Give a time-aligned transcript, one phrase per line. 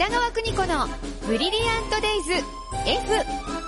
[0.00, 0.88] 北川邦子の
[1.26, 2.32] ブリリアントデイズ
[2.86, 3.59] F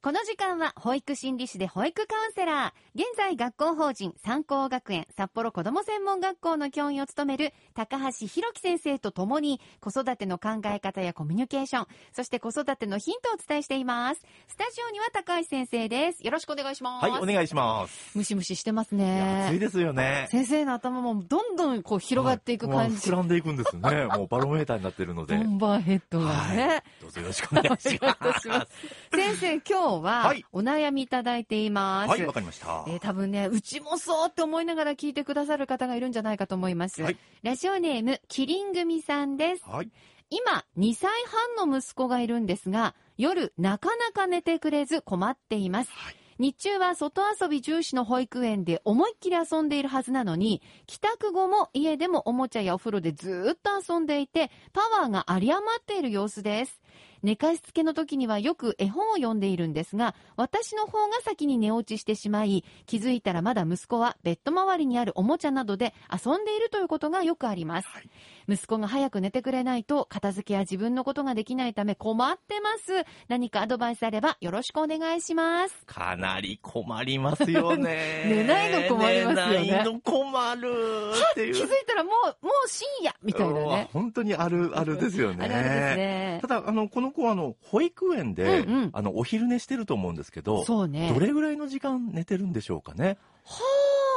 [0.00, 14.20] この時間は保育心理士で保育カウンセラー、現在学校法人三高学園札幌子ども専門学校の教員を務める高橋弘樹先生とともに子育ての考え方やコミュニケーション、そして子育てのヒントをお伝えしています。
[14.46, 16.24] スタジオには高橋先生です。
[16.24, 17.02] よろしくお願いします。
[17.04, 18.16] はい、お願いします。
[18.16, 19.58] ムシムシしてますいや暑いね。
[19.58, 20.28] ですよね。
[20.30, 23.10] 先生の頭もどんどんこう広がっていく感じ。
[23.10, 24.06] 膨らんでいくんですね。
[24.16, 25.36] もうバロメーターになってるので。
[25.38, 26.68] ボンバーヘッドがね。
[26.68, 26.82] はい。
[27.00, 28.78] どうぞよろしくお願いしまお願いいたしますす。
[29.10, 32.10] 先生、今日ははいお悩みいただいています。
[32.10, 32.84] はい、わかりました。
[32.88, 37.02] えー多分ね、うちもそうって思いながら聞いてくださる方がいるんじゃないかと思います。
[37.02, 39.64] はいラジオネーム、キリン組さんです。
[39.64, 39.90] はい。
[40.30, 41.10] 今、2歳
[41.56, 45.90] 半の息子がいるんですが、夜、なかなか寝てくれず困っています。
[45.92, 56.80] はい日中は外遊び重視の保育園で思いっきり遊んでいるはずなのに、帰宅後も家でもおもちゃやお風呂でずーっと遊んでいて、パワーが有り余っている様子です。
[57.22, 67.88] 寝かしつけの時にはよく絵本を読んでいるんですが、私の方が先に寝落ちしてしまい、気づいたらまだ息子はベッド周りにあるおもちゃなどで遊んでいるということがよくあります。
[67.88, 68.10] はい
[68.48, 73.04] 息子が早く寝てくれないと片付けや自分のことができないため困ってます。
[73.28, 75.84] 何かアドバイスあればよろしくお願いします。
[75.84, 78.24] かなり困りますよね。
[78.26, 81.54] 寝ないの困りますよね寝ないの困るっていう。
[81.54, 83.90] 気づいたらもう、もう深夜みたいなね。
[83.92, 85.44] 本当にあるあるですよね。
[85.44, 86.48] あるあるですねた。
[86.48, 91.12] だ、あの、この子は、あの、保育園で、うんうんあの、お昼寝してると思うんですけど、そうね。
[91.12, 93.18] どれぐらいの時間寝てるんでしょうかね？
[93.44, 93.60] は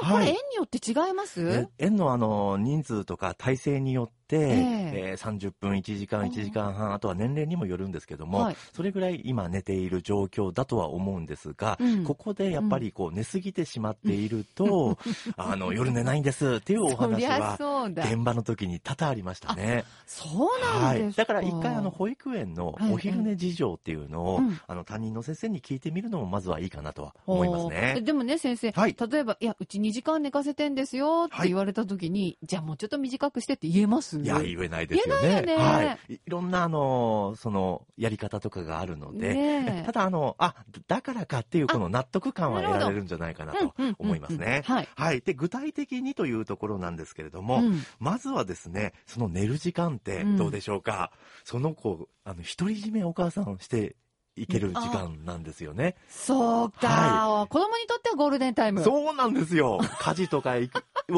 [0.04, 5.14] あ、こはいれ園によって違います、ね園のあの、人数とか体制によって、ええ。
[5.14, 8.56] ー30分、1時間、1時間半、あとは年齢にもよるんですけども、はい。
[8.74, 12.04] それぐらい今寝ている状況だとは思うんですが、うん。
[12.04, 14.98] ここでやっぱりこう寝すぎてしまっていると、
[15.38, 17.58] あの、夜寝ないんですっていうお話は。
[17.96, 19.84] 現場の時に多々ありましたね。
[20.06, 21.22] そうなんはですか。
[21.24, 21.26] い。
[21.26, 24.60] だから一回あの、保育園のお昼寝事情っていうのを、うん。
[24.68, 28.02] あの、担任の先生に聞いてみるのもまずはいいかなとは思いますね。
[28.02, 28.96] でもね、先生、はい。
[29.00, 31.48] 例えば、いや、うち2時間寝かせてんですよってはい。
[31.50, 34.21] 言われた時に、じゃあもうちょっと短くしてって言えます？
[34.24, 35.30] いや、言えないですよね。
[35.32, 36.14] いよねはい。
[36.14, 40.56] いろんな、あの、その、やり方とかがあるので、ねえ ただ、あの、あ、
[40.88, 44.64] だからかっていう、この納得感は得られるんじゃないかなとうんうん思いますね。
[44.66, 44.88] はい。
[44.96, 45.22] はい。
[45.22, 51.12] で、具体的にというところなんですけれども、うんまずはですね、その寝る時間ってどうでしょうか、
[51.44, 53.96] その子、あの、独り占めお母さんして
[54.36, 55.96] いける時間なんですよね。
[56.10, 58.84] そうか、子供にとってはゴールデンタイム。
[58.84, 59.80] そうなんですよ。
[60.00, 60.56] 家事とか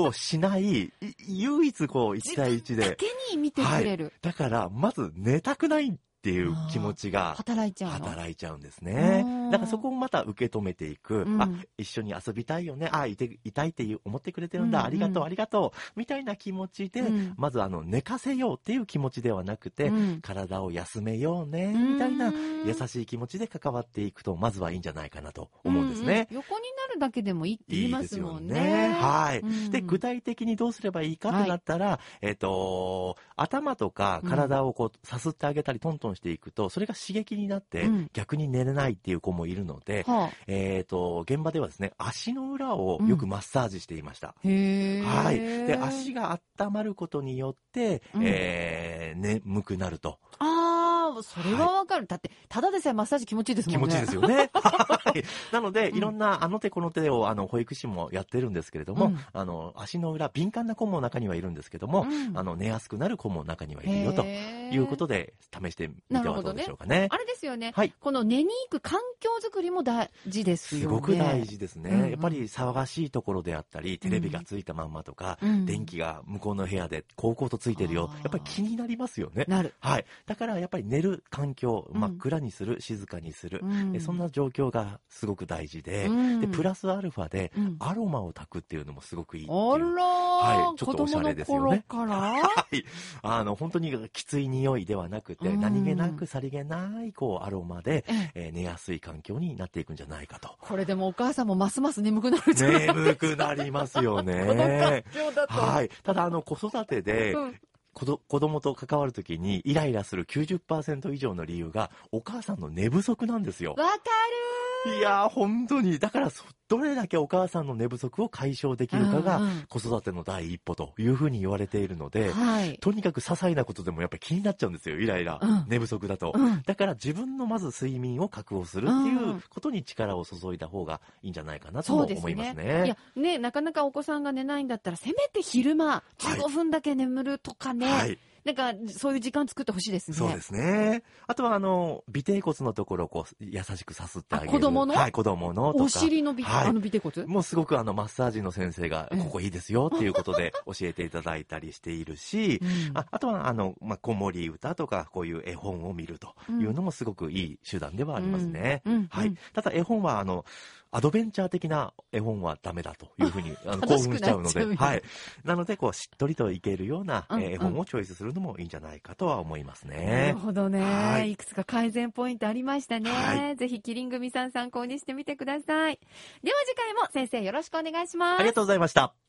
[0.02, 0.92] をしない、い
[1.28, 2.90] 唯一こう、1対1で。
[2.90, 4.14] だけに見てくれる。
[4.22, 8.06] だから、まず寝たくないっていう気持ちが働いちゃうの？
[8.06, 9.52] 働いちゃうんですねうん。
[9.52, 11.24] だからそこをまた受け止めていく。
[11.24, 12.88] うんあ、一緒に遊びたいよね。
[12.94, 14.80] あ、いて、いたいっていう思ってくれてるんだ。
[14.80, 16.00] うんありがとう、ありがとう。
[16.00, 21.74] みたいな気持ちで、うんまずあの、寝かせようっていう気持ちではなくて、うん体を休めようね。
[21.74, 22.32] みたいな
[22.66, 26.28] 優しい気持ちで関わっていくと、まずはいいんじゃないかなと思うんですね。
[26.32, 28.54] うんうん横になるだけでもいいって言いますすもんよね。
[28.62, 28.94] ね。
[28.94, 44.36] はい、うんで、具体的にどうすればいいかってなったら、えっ、と、頭とか体をこう、さすってあげたり、トントンしていくと、それが刺激になって、うん逆に寝れないっていう子もいるので、はあ、えっ、と、現場ではですね、足の裏をよくマッサージしていました。
[44.44, 45.02] へえ。
[45.02, 45.40] はい。
[45.40, 50.20] で、足が温まることによって、うんえー、眠くなると。
[50.40, 50.63] あ
[51.20, 52.08] あ、それはわかる。
[52.08, 53.88] だって、ただでさえマッサージ気持ちいいですもんね。
[53.88, 54.50] 気持ちいいですよね。
[54.54, 55.24] はい。
[55.52, 67.08] なので、うんいろんなあの手この手を、あの、保育士もやってるんですけれども、うんあの、足の裏、敏感な子も中にはいるんですけども、うんあの、寝やすくなる子も中にはいるよということで、試してみてはどうでしょうかね。
[67.10, 67.72] あれですよね。
[67.76, 70.86] はいこの寝に行く環境づくりも大事ですよね。
[70.88, 78.10] すごく大事ですね、うんうんやっぱり騒がしいところであったり、テレビがついたまんまとか、うん電気が向こうの部屋でこうこうとついてるよ。
[78.22, 79.46] やっぱり気になりますよね。
[79.48, 79.74] なる。
[79.80, 80.06] はい。
[80.26, 82.00] だからやっぱり寝る環境、うん。
[82.00, 83.96] 真っ暗にする、静かにする、うん。
[83.96, 86.42] えそんな状況がすごく大事で、うん。
[86.42, 87.76] で、プラスアルファでうん。
[87.80, 89.60] アロマを炊くっていうのもすごくいいっていう。
[89.74, 90.78] あらー、はい。
[90.80, 91.84] ちょっとおしゃれですよね。
[91.88, 92.42] 子供の頃から？
[92.50, 92.84] はい。
[93.22, 95.60] あの、本当にきつい匂いではなくて、うん。
[95.62, 98.32] 何気なくさりげない、こう、アロマで、ええ。
[98.36, 100.56] えー寝やすい環境になっていくんじゃないかと。
[100.60, 105.04] これでもお母さんもますます眠くなるじゃない眠くなりますよね。
[105.50, 105.90] はい。
[106.04, 107.60] ただ、あの、子育てで、うん
[107.94, 113.76] 子ど子供と関わるときにイライラする90%以上の理由がお母さんの寝不足なんですよ。
[113.78, 114.00] わかる
[114.86, 116.00] いやー、本当に。
[116.00, 122.78] だからそ、どれだけお母さんの寝不足を解消できるかが子育ての第一歩というふうに言われているので、はい。
[122.80, 125.40] とにかく些細なことでもやっぱり気になっちゃうんですよ、イライラ。
[125.42, 126.34] うん寝不足だと。
[126.36, 126.62] うん。
[126.64, 132.64] だから自分のまず睡眠を確保するっていうことに力を注いだ方がいいんじゃないかなと思いますね。
[132.64, 132.86] ね。
[132.86, 137.88] いや、ね、なかなかお子さんが寝ないんだったら、せめて昼間、15分だけ眠るとかね。
[137.88, 138.18] はい。
[138.46, 140.18] なんか、そういう時間作ってほしいですね。
[140.18, 141.04] そうですね。
[141.28, 144.50] あとは、あの、尾てい骨のところをこう、優しくさすってあげる。
[144.50, 144.94] あ子供の？
[144.96, 145.84] はい、子供のとか。
[145.86, 147.26] お尻のび、はいあの、尾てい骨？
[147.26, 152.60] もうすごくあの、マッサージの先生が、うんここいいですよっていうことで教えていただいたりしているし、
[152.92, 158.82] うんああとは、あの、まあ、子守歌とか、こういう絵本を見るというのもすごくいい手段ではありますね。
[158.86, 159.34] うんうんはい。
[159.54, 160.44] ただ、絵本は、あの、
[160.94, 165.02] アドベンチャー的な絵本はダメだというふうに、あの、興奮しちゃうので、はい。
[165.44, 170.40] なので、こう、しっとりといけるような、絵本をチョイスするのもいいんじゃないかとは思いますなねる。
[170.40, 171.36] ほどね、はいい。
[171.36, 173.10] くつか改善ポイントありましたね。
[173.10, 176.00] はぜひ、キリン組さん参考にしてみてください。
[176.44, 178.40] では次回も先生よろしくお願いします。
[178.40, 179.23] ありがとうございました。